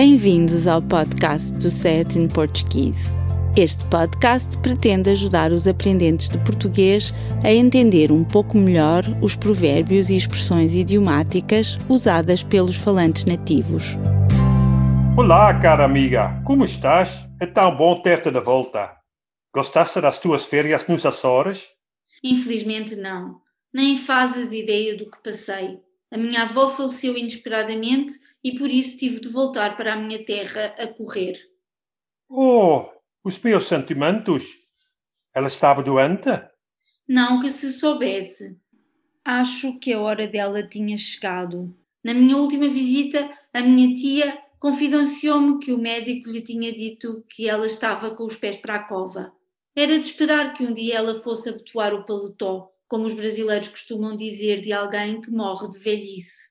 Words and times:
Bem-vindos 0.00 0.68
ao 0.68 0.80
podcast 0.80 1.52
do 1.54 1.68
Set 1.72 2.16
in 2.16 2.28
Portuguese. 2.28 3.12
Este 3.56 3.84
podcast 3.86 4.56
pretende 4.58 5.10
ajudar 5.10 5.50
os 5.50 5.66
aprendentes 5.66 6.28
de 6.28 6.38
português 6.44 7.12
a 7.42 7.50
entender 7.52 8.12
um 8.12 8.22
pouco 8.22 8.56
melhor 8.56 9.02
os 9.20 9.34
provérbios 9.34 10.08
e 10.08 10.14
expressões 10.14 10.72
idiomáticas 10.72 11.76
usadas 11.88 12.44
pelos 12.44 12.76
falantes 12.76 13.24
nativos. 13.24 13.96
Olá, 15.16 15.52
cara 15.58 15.84
amiga, 15.84 16.40
como 16.46 16.64
estás? 16.64 17.10
É 17.40 17.46
tão 17.46 17.76
bom 17.76 18.00
ter-te 18.00 18.30
de 18.30 18.40
volta. 18.40 18.92
Gostaste 19.52 20.00
das 20.00 20.20
tuas 20.20 20.44
férias 20.44 20.86
nos 20.86 21.04
Açores? 21.04 21.66
Infelizmente 22.22 22.94
não. 22.94 23.40
Nem 23.74 23.98
fazes 23.98 24.52
ideia 24.52 24.96
do 24.96 25.10
que 25.10 25.20
passei. 25.20 25.80
A 26.10 26.16
minha 26.16 26.42
avó 26.42 26.70
faleceu 26.70 27.16
inesperadamente 27.16 28.18
e 28.42 28.56
por 28.58 28.70
isso 28.70 28.96
tive 28.96 29.20
de 29.20 29.28
voltar 29.28 29.76
para 29.76 29.92
a 29.92 29.96
minha 29.96 30.24
terra 30.24 30.74
a 30.78 30.86
correr. 30.86 31.38
Oh, 32.28 32.86
os 33.22 33.38
meus 33.38 33.66
sentimentos. 33.66 34.44
Ela 35.34 35.48
estava 35.48 35.82
doente? 35.82 36.30
Não 37.06 37.40
que 37.40 37.50
se 37.50 37.72
soubesse. 37.72 38.56
Acho 39.24 39.78
que 39.78 39.92
a 39.92 40.00
hora 40.00 40.26
dela 40.26 40.66
tinha 40.66 40.96
chegado. 40.96 41.76
Na 42.02 42.14
minha 42.14 42.36
última 42.36 42.68
visita, 42.68 43.30
a 43.52 43.60
minha 43.60 43.94
tia 43.94 44.38
confidenciou-me 44.58 45.58
que 45.58 45.72
o 45.72 45.78
médico 45.78 46.30
lhe 46.30 46.42
tinha 46.42 46.72
dito 46.72 47.24
que 47.28 47.48
ela 47.48 47.66
estava 47.66 48.14
com 48.14 48.24
os 48.24 48.36
pés 48.36 48.56
para 48.56 48.76
a 48.76 48.82
cova. 48.84 49.32
Era 49.76 49.98
de 49.98 50.06
esperar 50.06 50.54
que 50.54 50.64
um 50.64 50.72
dia 50.72 50.96
ela 50.96 51.20
fosse 51.20 51.48
abotoar 51.48 51.94
o 51.94 52.04
paletó, 52.04 52.72
como 52.88 53.04
os 53.04 53.14
brasileiros 53.14 53.68
costumam 53.68 54.16
dizer 54.16 54.60
de 54.60 54.72
alguém 54.72 55.20
que 55.20 55.30
morre 55.30 55.68
de 55.68 55.78
velhice. 55.78 56.48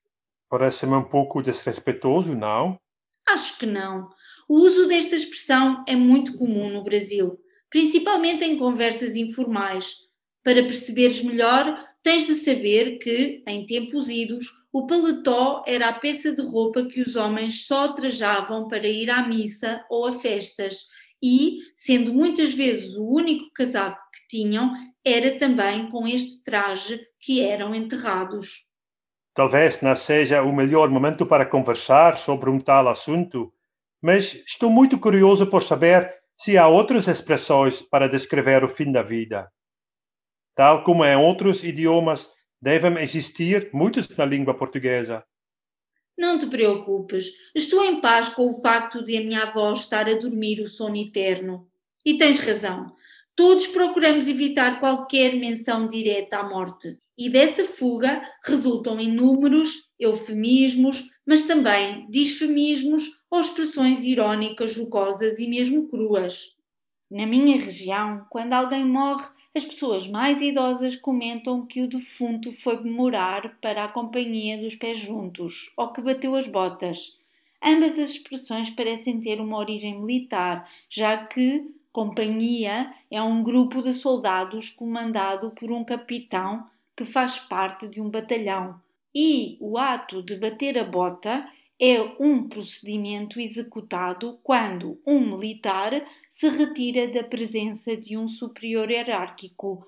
Parece-me 0.50 0.96
um 0.96 1.04
pouco 1.04 1.42
desrespeitoso, 1.42 2.36
não? 2.36 2.80
Acho 3.28 3.58
que 3.58 3.66
não. 3.66 4.10
O 4.48 4.56
uso 4.56 4.88
desta 4.88 5.16
expressão 5.16 5.84
é 5.88 5.96
muito 5.96 6.38
comum 6.38 6.70
no 6.70 6.84
Brasil, 6.84 7.38
principalmente 7.70 8.46
em 8.46 8.58
conversas 8.58 9.16
informais. 9.16 9.96
Para 10.42 10.64
perceberes 10.64 11.22
melhor, 11.22 11.78
tens 12.02 12.26
de 12.26 12.36
saber 12.36 13.00
que, 13.00 13.44
em 13.46 13.66
tempos 13.66 14.08
idos, 14.08 14.46
o 14.72 14.88
paletó 14.88 15.64
era 15.68 15.90
a 15.90 15.94
peça 15.94 16.32
de 16.32 16.42
roupa 16.42 16.86
que 16.86 17.02
os 17.02 17.18
homens 17.18 17.66
só 17.66 17.92
trajavam 17.92 18.68
para 18.68 18.88
ir 18.88 19.10
à 19.10 19.28
missa 19.28 19.84
ou 19.90 20.06
a 20.06 20.20
festas 20.20 20.86
e, 21.22 21.60
sendo 21.76 22.14
muitas 22.14 22.54
vezes 22.54 22.96
o 22.96 23.04
único 23.04 23.52
casaco 23.54 24.00
que 24.14 24.38
tinham, 24.38 24.72
era 25.08 25.40
também 25.40 25.90
com 25.90 26.06
este 26.06 26.44
traje 26.44 27.00
que 27.20 27.42
eram 27.42 27.74
enterrados. 27.74 28.68
Talvez 29.34 29.82
não 29.82 29.96
seja 29.96 30.42
o 30.42 30.54
melhor 30.54 30.90
momento 30.90 31.26
para 31.26 31.46
conversar 31.46 32.18
sobre 32.18 32.50
um 32.50 32.60
tal 32.60 32.90
assunto, 32.90 33.54
mas 34.02 34.34
estou 34.46 34.70
muito 34.70 35.00
curioso 35.00 35.48
por 35.48 35.64
saber 35.64 36.14
se 36.38 36.58
há 36.58 36.68
outras 36.68 37.08
expressões 37.08 37.82
para 37.82 38.10
descrever 38.10 38.64
o 38.64 38.68
fim 38.68 38.92
da 38.92 39.02
vida. 39.02 39.50
Tal 40.56 40.84
como 40.84 41.06
em 41.06 41.16
outros 41.16 41.64
idiomas, 41.64 42.30
devem 42.62 42.98
existir 42.98 43.70
muitos 43.72 44.08
na 44.10 44.26
língua 44.26 44.56
portuguesa. 44.56 45.24
Não 46.18 46.40
te 46.40 46.48
preocupes, 46.48 47.32
estou 47.54 47.84
em 47.84 48.02
paz 48.02 48.30
com 48.30 48.50
o 48.50 48.62
facto 48.62 49.04
de 49.04 49.18
a 49.18 49.22
minha 49.22 49.44
avó 49.44 49.72
estar 49.72 50.10
a 50.10 50.16
dormir 50.16 50.62
o 50.62 50.68
sono 50.68 50.98
eterno. 50.98 51.70
E 52.04 52.18
tens 52.18 52.40
razão, 52.40 52.92
todos 53.38 53.68
procuramos 53.68 54.28
evitar 54.28 54.80
qualquer 54.80 55.36
menção 55.36 55.88
direta 55.88 56.40
à 56.40 56.50
morte 56.50 56.98
e 57.16 57.30
dessa 57.30 57.64
fuga 57.64 58.28
resultam 58.44 59.00
inúmeros 59.00 59.88
eufemismos, 60.00 61.08
mas 61.24 61.44
também 61.44 62.10
disfemismos 62.10 63.04
ou 63.30 63.40
expressões 63.40 64.04
irónicas, 64.04 64.74
jocosas 64.74 65.38
e 65.38 65.48
mesmo 65.48 65.88
cruas. 65.88 66.56
Na 67.12 67.28
minha 67.28 67.60
região, 67.60 68.26
quando 68.30 68.54
alguém 68.54 68.84
morre, 68.84 69.28
as 69.56 69.64
pessoas 69.64 70.08
mais 70.08 70.42
idosas 70.42 70.96
comentam 70.96 71.66
que 71.66 71.82
o 71.82 71.88
defunto 71.88 72.52
foi 72.52 72.84
morar 72.84 73.58
para 73.62 73.84
a 73.84 73.88
companhia 73.88 74.58
dos 74.58 74.76
pés 74.76 74.98
juntos 74.98 75.72
ou 75.78 75.94
que 75.94 76.02
bateu 76.02 76.34
as 76.34 76.48
botas. 76.48 77.18
Ambas 77.64 78.00
as 78.00 78.12
expressões 78.12 78.70
parecem 78.72 79.20
ter 79.20 79.40
uma 79.40 79.58
origem 79.58 80.00
militar, 80.00 80.70
já 80.90 81.26
que 81.26 81.77
companhia 81.98 82.94
é 83.10 83.20
um 83.20 83.42
grupo 83.42 83.82
de 83.82 83.92
soldados 83.92 84.70
comandado 84.70 85.50
por 85.50 85.72
um 85.72 85.84
capitão 85.84 86.64
que 86.96 87.04
faz 87.04 87.40
parte 87.40 87.88
de 87.88 88.00
um 88.00 88.08
batalhão, 88.08 88.80
e 89.16 89.58
o 89.60 89.80
ato 89.80 90.22
de 90.22 90.36
bater 90.36 90.78
a 90.78 90.84
bota 90.84 91.50
é 91.82 92.00
um 92.20 92.48
procedimento 92.48 93.40
executado 93.40 94.38
quando 94.44 95.02
um 95.08 95.22
militar 95.22 96.06
se 96.30 96.48
retira 96.50 97.08
da 97.08 97.24
presença 97.24 97.98
de 97.98 98.16
um 98.16 98.30
superior 98.30 98.92
hierárquico 98.92 99.84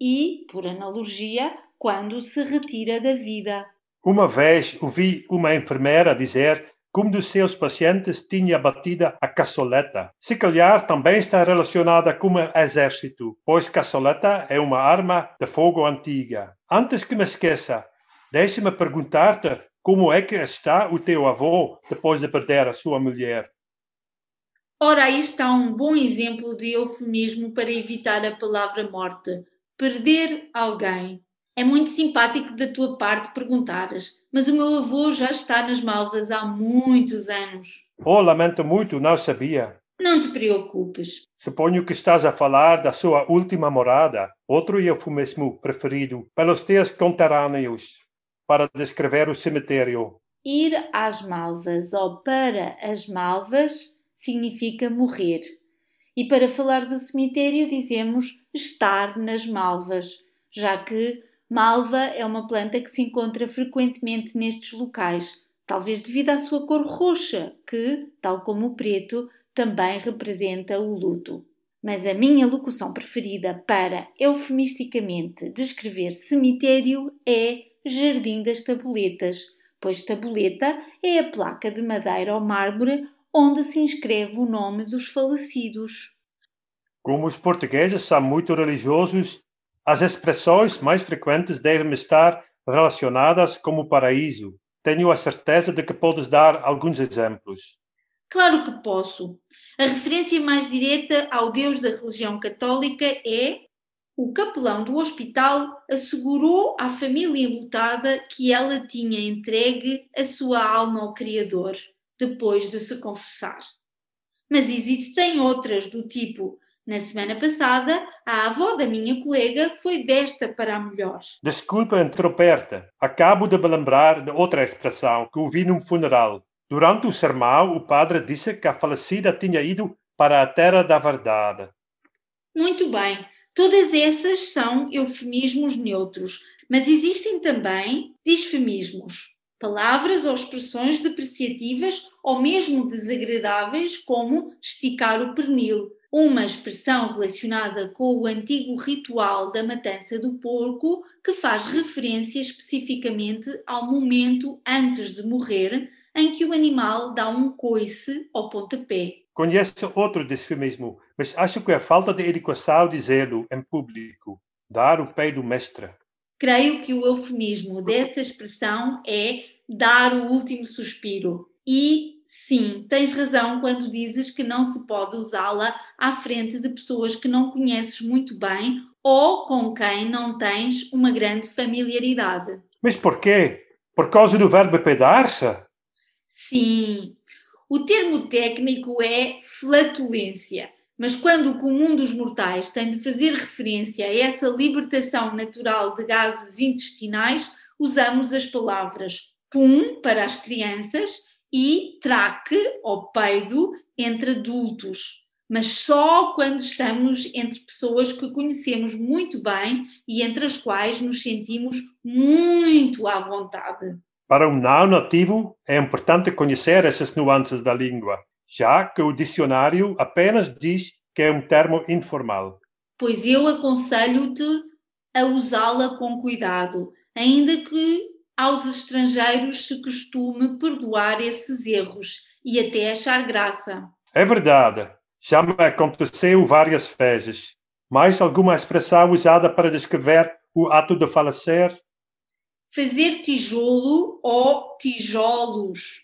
e, 0.00 0.44
por 0.50 0.66
analogia, 0.66 1.56
quando 1.78 2.20
se 2.20 2.42
retira 2.42 3.00
da 3.00 3.14
vida. 3.14 3.64
Uma 4.04 4.26
vez 4.26 4.76
ouvi 4.82 5.24
uma 5.30 5.54
enfermeira 5.54 6.16
dizer 6.16 6.73
um 6.96 7.10
dos 7.10 7.26
seus 7.26 7.56
pacientes 7.56 8.22
tinha 8.22 8.58
batido 8.58 9.12
a 9.20 9.26
caçoleta. 9.26 10.10
Se 10.20 10.36
calhar 10.36 10.86
também 10.86 11.18
está 11.18 11.42
relacionada 11.42 12.14
com 12.14 12.34
o 12.34 12.58
exército, 12.58 13.36
pois 13.44 13.68
caçoleta 13.68 14.46
é 14.48 14.60
uma 14.60 14.78
arma 14.78 15.28
de 15.40 15.46
fogo 15.46 15.84
antiga. 15.84 16.54
Antes 16.70 17.02
que 17.02 17.16
me 17.16 17.24
esqueça, 17.24 17.84
deixe-me 18.32 18.70
perguntar-te 18.70 19.60
como 19.82 20.12
é 20.12 20.22
que 20.22 20.36
está 20.36 20.88
o 20.88 20.98
teu 20.98 21.26
avô 21.26 21.80
depois 21.90 22.20
de 22.20 22.28
perder 22.28 22.68
a 22.68 22.74
sua 22.74 23.00
mulher. 23.00 23.50
Ora, 24.80 25.04
aí 25.04 25.18
está 25.18 25.50
um 25.50 25.72
bom 25.72 25.96
exemplo 25.96 26.56
de 26.56 26.72
eufemismo 26.72 27.52
para 27.54 27.72
evitar 27.72 28.24
a 28.24 28.36
palavra 28.36 28.88
morte. 28.90 29.42
Perder 29.76 30.50
alguém. 30.54 31.23
É 31.56 31.62
muito 31.62 31.90
simpático 31.90 32.56
da 32.56 32.66
tua 32.66 32.98
parte 32.98 33.32
perguntares, 33.32 34.24
mas 34.32 34.48
o 34.48 34.52
meu 34.52 34.78
avô 34.78 35.12
já 35.12 35.30
está 35.30 35.66
nas 35.66 35.80
Malvas 35.80 36.30
há 36.30 36.44
muitos 36.44 37.28
anos. 37.28 37.84
Oh, 38.04 38.20
lamento 38.20 38.64
muito, 38.64 38.98
não 38.98 39.16
sabia. 39.16 39.78
Não 40.00 40.20
te 40.20 40.32
preocupes. 40.32 41.22
Suponho 41.38 41.86
que 41.86 41.92
estás 41.92 42.24
a 42.24 42.32
falar 42.32 42.82
da 42.82 42.92
sua 42.92 43.30
última 43.30 43.70
morada, 43.70 44.32
outro 44.48 44.80
eufemismo 44.80 45.60
preferido 45.60 46.28
pelos 46.34 46.60
teus 46.60 46.90
conterrâneos 46.90 48.00
para 48.48 48.68
descrever 48.74 49.28
o 49.28 49.34
cemitério. 49.34 50.16
Ir 50.44 50.74
às 50.92 51.22
Malvas 51.22 51.92
ou 51.92 52.16
para 52.22 52.76
as 52.82 53.06
Malvas 53.06 53.94
significa 54.18 54.90
morrer. 54.90 55.40
E 56.16 56.26
para 56.26 56.48
falar 56.48 56.84
do 56.84 56.98
cemitério 56.98 57.68
dizemos 57.68 58.26
estar 58.52 59.16
nas 59.16 59.46
Malvas, 59.46 60.18
já 60.52 60.82
que 60.82 61.22
Malva 61.54 62.06
é 62.06 62.26
uma 62.26 62.48
planta 62.48 62.80
que 62.80 62.90
se 62.90 63.00
encontra 63.00 63.46
frequentemente 63.46 64.36
nestes 64.36 64.72
locais, 64.72 65.40
talvez 65.64 66.00
devido 66.00 66.30
à 66.30 66.38
sua 66.40 66.66
cor 66.66 66.84
roxa, 66.84 67.54
que, 67.64 68.08
tal 68.20 68.40
como 68.40 68.66
o 68.66 68.74
preto, 68.74 69.30
também 69.54 70.00
representa 70.00 70.80
o 70.80 70.98
luto. 70.98 71.46
Mas 71.80 72.08
a 72.08 72.12
minha 72.12 72.44
locução 72.44 72.92
preferida 72.92 73.62
para 73.68 74.08
eufemisticamente 74.18 75.48
descrever 75.50 76.14
cemitério 76.14 77.12
é 77.24 77.66
Jardim 77.86 78.42
das 78.42 78.62
Tabuletas, 78.62 79.46
pois 79.80 80.02
tabuleta 80.02 80.76
é 81.00 81.20
a 81.20 81.30
placa 81.30 81.70
de 81.70 81.82
madeira 81.82 82.34
ou 82.34 82.40
mármore 82.40 83.08
onde 83.32 83.62
se 83.62 83.78
inscreve 83.78 84.40
o 84.40 84.44
nome 84.44 84.86
dos 84.86 85.06
falecidos. 85.06 86.16
Como 87.00 87.28
os 87.28 87.36
portugueses 87.36 88.02
são 88.02 88.20
muito 88.20 88.52
religiosos, 88.56 89.43
as 89.84 90.00
expressões 90.00 90.78
mais 90.78 91.02
frequentes 91.02 91.58
devem 91.58 91.92
estar 91.92 92.44
relacionadas 92.66 93.58
com 93.58 93.78
o 93.78 93.88
paraíso. 93.88 94.58
Tenho 94.82 95.10
a 95.10 95.16
certeza 95.16 95.72
de 95.72 95.82
que 95.82 95.92
podes 95.92 96.28
dar 96.28 96.62
alguns 96.62 96.98
exemplos. 96.98 97.78
Claro 98.30 98.64
que 98.64 98.82
posso. 98.82 99.38
A 99.78 99.84
referência 99.84 100.40
mais 100.40 100.70
direta 100.70 101.28
ao 101.30 101.52
Deus 101.52 101.80
da 101.80 101.90
religião 101.90 102.40
católica 102.40 103.04
é 103.04 103.60
o 104.16 104.32
capelão 104.32 104.84
do 104.84 104.96
hospital 104.96 105.82
assegurou 105.90 106.76
à 106.78 106.88
família 106.88 107.48
lutada 107.48 108.24
que 108.30 108.52
ela 108.52 108.86
tinha 108.86 109.20
entregue 109.20 110.08
a 110.16 110.24
sua 110.24 110.64
alma 110.64 111.02
ao 111.02 111.14
Criador 111.14 111.76
depois 112.18 112.70
de 112.70 112.78
se 112.78 112.98
confessar. 112.98 113.58
Mas 114.48 114.68
existem 114.68 115.40
outras 115.40 115.88
do 115.88 116.06
tipo 116.06 116.58
na 116.86 117.00
semana 117.00 117.34
passada, 117.36 118.06
a 118.26 118.46
avó 118.46 118.74
da 118.74 118.86
minha 118.86 119.22
colega 119.22 119.74
foi 119.82 120.04
desta 120.04 120.48
para 120.48 120.76
a 120.76 120.80
melhor. 120.80 121.20
Desculpa 121.42 122.00
interromper-te. 122.00 122.82
Acabo 123.00 123.46
de 123.46 123.56
me 123.56 123.68
lembrar 123.68 124.22
de 124.22 124.30
outra 124.30 124.62
expressão 124.62 125.28
que 125.32 125.38
ouvi 125.38 125.64
num 125.64 125.80
funeral. 125.80 126.44
Durante 126.68 127.06
o 127.06 127.12
sermão, 127.12 127.74
o 127.74 127.80
padre 127.80 128.20
disse 128.20 128.54
que 128.54 128.68
a 128.68 128.74
falecida 128.74 129.32
tinha 129.32 129.62
ido 129.62 129.96
para 130.16 130.42
a 130.42 130.46
terra 130.46 130.82
da 130.82 130.98
verdade. 130.98 131.70
Muito 132.54 132.90
bem. 132.90 133.24
Todas 133.54 133.92
essas 133.94 134.52
são 134.52 134.88
eufemismos 134.92 135.76
neutros, 135.76 136.40
mas 136.68 136.86
existem 136.86 137.40
também 137.40 138.14
disfemismos. 138.26 139.32
Palavras 139.58 140.24
ou 140.26 140.34
expressões 140.34 140.98
depreciativas 141.00 142.08
ou 142.22 142.42
mesmo 142.42 142.86
desagradáveis, 142.86 143.96
como 143.96 144.50
esticar 144.60 145.22
o 145.22 145.34
pernil, 145.34 145.90
uma 146.16 146.44
expressão 146.44 147.08
relacionada 147.08 147.88
com 147.88 148.14
o 148.14 148.24
antigo 148.24 148.76
ritual 148.76 149.50
da 149.50 149.64
matança 149.64 150.16
do 150.16 150.34
porco, 150.34 151.04
que 151.24 151.34
faz 151.34 151.66
referência 151.66 152.40
especificamente 152.40 153.50
ao 153.66 153.90
momento 153.90 154.60
antes 154.64 155.12
de 155.12 155.26
morrer, 155.26 155.90
em 156.14 156.30
que 156.36 156.44
o 156.44 156.52
animal 156.52 157.12
dá 157.12 157.28
um 157.28 157.50
coice 157.50 158.30
ao 158.32 158.48
pontapé. 158.48 159.22
Conheço 159.34 159.90
outro 159.96 160.24
desse 160.24 160.54
mesmo, 160.54 161.00
mas 161.18 161.36
acho 161.36 161.60
que 161.60 161.72
é 161.72 161.80
falta 161.80 162.14
de 162.14 162.22
educação 162.28 162.88
dizê-lo 162.88 163.44
em 163.50 163.60
público. 163.60 164.40
Dar 164.70 165.00
o 165.00 165.08
pé 165.08 165.32
do 165.32 165.42
mestre. 165.42 165.90
Creio 166.38 166.82
que 166.82 166.94
o 166.94 167.04
eufemismo 167.04 167.82
dessa 167.82 168.20
expressão 168.20 169.02
é 169.04 169.42
dar 169.68 170.14
o 170.14 170.30
último 170.30 170.64
suspiro. 170.64 171.48
E 171.66 172.13
sim, 172.46 172.86
tens 172.88 173.14
razão 173.14 173.60
quando 173.60 173.90
dizes 173.90 174.30
que 174.30 174.42
não 174.42 174.64
se 174.64 174.86
pode 174.86 175.16
usá-la 175.16 175.78
à 175.96 176.12
frente 176.12 176.58
de 176.58 176.68
pessoas 176.68 177.14
que 177.14 177.28
não 177.28 177.50
conheces 177.50 178.00
muito 178.00 178.36
bem 178.36 178.80
ou 179.02 179.46
com 179.46 179.72
quem 179.72 180.08
não 180.08 180.36
tens 180.36 180.92
uma 180.92 181.10
grande 181.10 181.48
familiaridade. 181.48 182.60
Mas 182.82 182.96
porquê? 182.96 183.66
Por 183.94 184.10
causa 184.10 184.36
do 184.36 184.48
verbo 184.48 184.78
pedar-se? 184.78 185.56
Sim. 186.32 187.16
O 187.68 187.80
termo 187.80 188.26
técnico 188.26 189.02
é 189.02 189.40
flatulência, 189.42 190.70
mas 190.98 191.16
quando 191.16 191.52
o 191.52 191.58
comum 191.58 191.94
dos 191.94 192.12
mortais 192.12 192.68
tem 192.70 192.90
de 192.90 192.98
fazer 192.98 193.34
referência 193.34 194.06
a 194.06 194.14
essa 194.14 194.48
libertação 194.48 195.34
natural 195.34 195.94
de 195.94 196.04
gases 196.04 196.58
intestinais, 196.58 197.50
usamos 197.78 198.32
as 198.32 198.46
palavras 198.46 199.32
pum 199.50 200.00
para 200.00 200.24
as 200.24 200.36
crianças 200.36 201.20
e 201.56 202.00
traque 202.02 202.58
ou 202.82 203.12
peido 203.12 203.70
entre 203.96 204.32
adultos, 204.32 205.22
mas 205.48 205.68
só 205.68 206.32
quando 206.34 206.58
estamos 206.58 207.30
entre 207.32 207.60
pessoas 207.60 208.12
que 208.12 208.32
conhecemos 208.32 208.92
muito 208.96 209.40
bem 209.40 209.86
e 210.08 210.22
entre 210.22 210.46
as 210.46 210.58
quais 210.58 211.00
nos 211.00 211.22
sentimos 211.22 211.76
muito 212.04 213.06
à 213.06 213.20
vontade. 213.20 213.96
Para 214.26 214.48
um 214.48 214.60
não 214.60 214.88
nativo, 214.88 215.56
é 215.68 215.76
importante 215.76 216.32
conhecer 216.32 216.84
essas 216.84 217.14
nuances 217.14 217.62
da 217.62 217.72
língua, 217.72 218.18
já 218.48 218.84
que 218.84 219.00
o 219.00 219.12
dicionário 219.12 219.94
apenas 219.96 220.52
diz 220.58 220.94
que 221.14 221.22
é 221.22 221.30
um 221.30 221.46
termo 221.46 221.84
informal. 221.88 222.58
Pois 222.98 223.24
eu 223.24 223.46
aconselho-te 223.46 224.42
a 225.14 225.24
usá-la 225.24 225.96
com 225.98 226.20
cuidado, 226.20 226.92
ainda 227.14 227.58
que 227.58 228.13
aos 228.36 228.66
estrangeiros 228.66 229.66
se 229.66 229.80
costume 229.80 230.58
perdoar 230.58 231.20
esses 231.20 231.66
erros 231.66 232.24
e 232.44 232.58
até 232.60 232.92
achar 232.92 233.26
graça. 233.26 233.88
É 234.12 234.24
verdade. 234.24 234.90
Já 235.20 235.42
me 235.42 235.54
aconteceu 235.58 236.44
várias 236.44 236.86
vezes. 236.86 237.54
Mais 237.90 238.20
alguma 238.20 238.54
expressão 238.54 239.10
usada 239.10 239.48
para 239.48 239.70
descrever 239.70 240.30
o 240.54 240.68
ato 240.68 240.96
de 240.98 241.06
falecer? 241.06 241.78
Fazer 242.74 243.22
tijolo 243.22 244.20
ou 244.22 244.76
tijolos. 244.78 246.02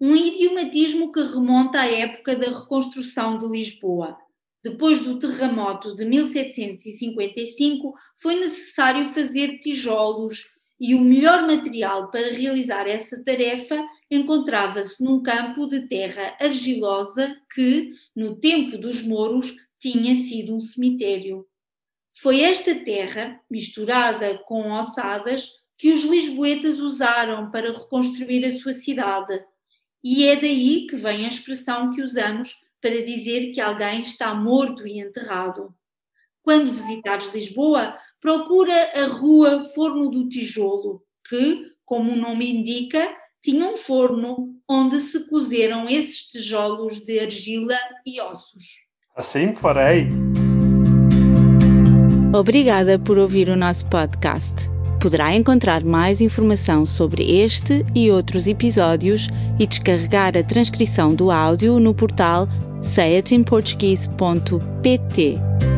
Um 0.00 0.14
idiomatismo 0.14 1.10
que 1.12 1.20
remonta 1.20 1.80
à 1.80 1.90
época 1.90 2.36
da 2.36 2.46
reconstrução 2.46 3.38
de 3.38 3.48
Lisboa. 3.48 4.16
Depois 4.62 5.00
do 5.00 5.18
terremoto 5.18 5.96
de 5.96 6.04
1755, 6.04 7.94
foi 8.20 8.36
necessário 8.36 9.08
fazer 9.08 9.58
tijolos 9.58 10.44
e 10.80 10.94
o 10.94 11.00
melhor 11.00 11.42
material 11.42 12.10
para 12.10 12.32
realizar 12.32 12.88
essa 12.88 13.22
tarefa 13.22 13.86
encontrava-se 14.10 15.04
num 15.04 15.22
campo 15.22 15.66
de 15.66 15.86
terra 15.86 16.34
argilosa 16.40 17.36
que, 17.54 17.92
no 18.16 18.36
tempo 18.40 18.78
dos 18.78 19.02
mouros, 19.02 19.54
tinha 19.78 20.16
sido 20.16 20.56
um 20.56 20.60
cemitério. 20.60 21.46
Foi 22.18 22.40
esta 22.40 22.74
terra, 22.74 23.38
misturada 23.50 24.38
com 24.38 24.72
ossadas, 24.72 25.50
que 25.76 25.92
os 25.92 26.02
lisboetas 26.02 26.80
usaram 26.80 27.50
para 27.50 27.72
reconstruir 27.72 28.44
a 28.44 28.52
sua 28.58 28.72
cidade. 28.72 29.42
E 30.02 30.26
é 30.26 30.36
daí 30.36 30.86
que 30.86 30.96
vem 30.96 31.24
a 31.26 31.28
expressão 31.28 31.92
que 31.94 32.02
usamos 32.02 32.54
para 32.80 33.02
dizer 33.04 33.52
que 33.52 33.60
alguém 33.60 34.02
está 34.02 34.34
morto 34.34 34.86
e 34.86 34.98
enterrado. 34.98 35.74
Quando 36.42 36.72
visitares 36.72 37.32
Lisboa, 37.32 37.98
procura 38.20 38.74
a 38.94 39.06
rua 39.06 39.64
Forno 39.74 40.10
do 40.10 40.28
Tijolo, 40.28 41.02
que, 41.28 41.64
como 41.84 42.12
o 42.12 42.16
nome 42.16 42.50
indica, 42.50 43.08
tinha 43.42 43.66
um 43.66 43.76
forno 43.76 44.54
onde 44.68 45.00
se 45.00 45.28
cozeram 45.28 45.88
esses 45.88 46.26
tijolos 46.26 47.00
de 47.00 47.18
argila 47.18 47.76
e 48.06 48.20
ossos. 48.20 48.84
Assim 49.16 49.54
farei. 49.54 50.08
Obrigada 52.32 52.96
por 52.98 53.18
ouvir 53.18 53.48
o 53.48 53.56
nosso 53.56 53.86
podcast. 53.86 54.70
Poderá 55.00 55.34
encontrar 55.34 55.82
mais 55.82 56.20
informação 56.20 56.84
sobre 56.84 57.40
este 57.40 57.84
e 57.94 58.10
outros 58.10 58.46
episódios 58.46 59.28
e 59.58 59.66
descarregar 59.66 60.36
a 60.36 60.42
transcrição 60.42 61.14
do 61.14 61.30
áudio 61.30 61.80
no 61.80 61.94
portal 61.94 62.46
sayatinportuguese.pt. 62.82 65.69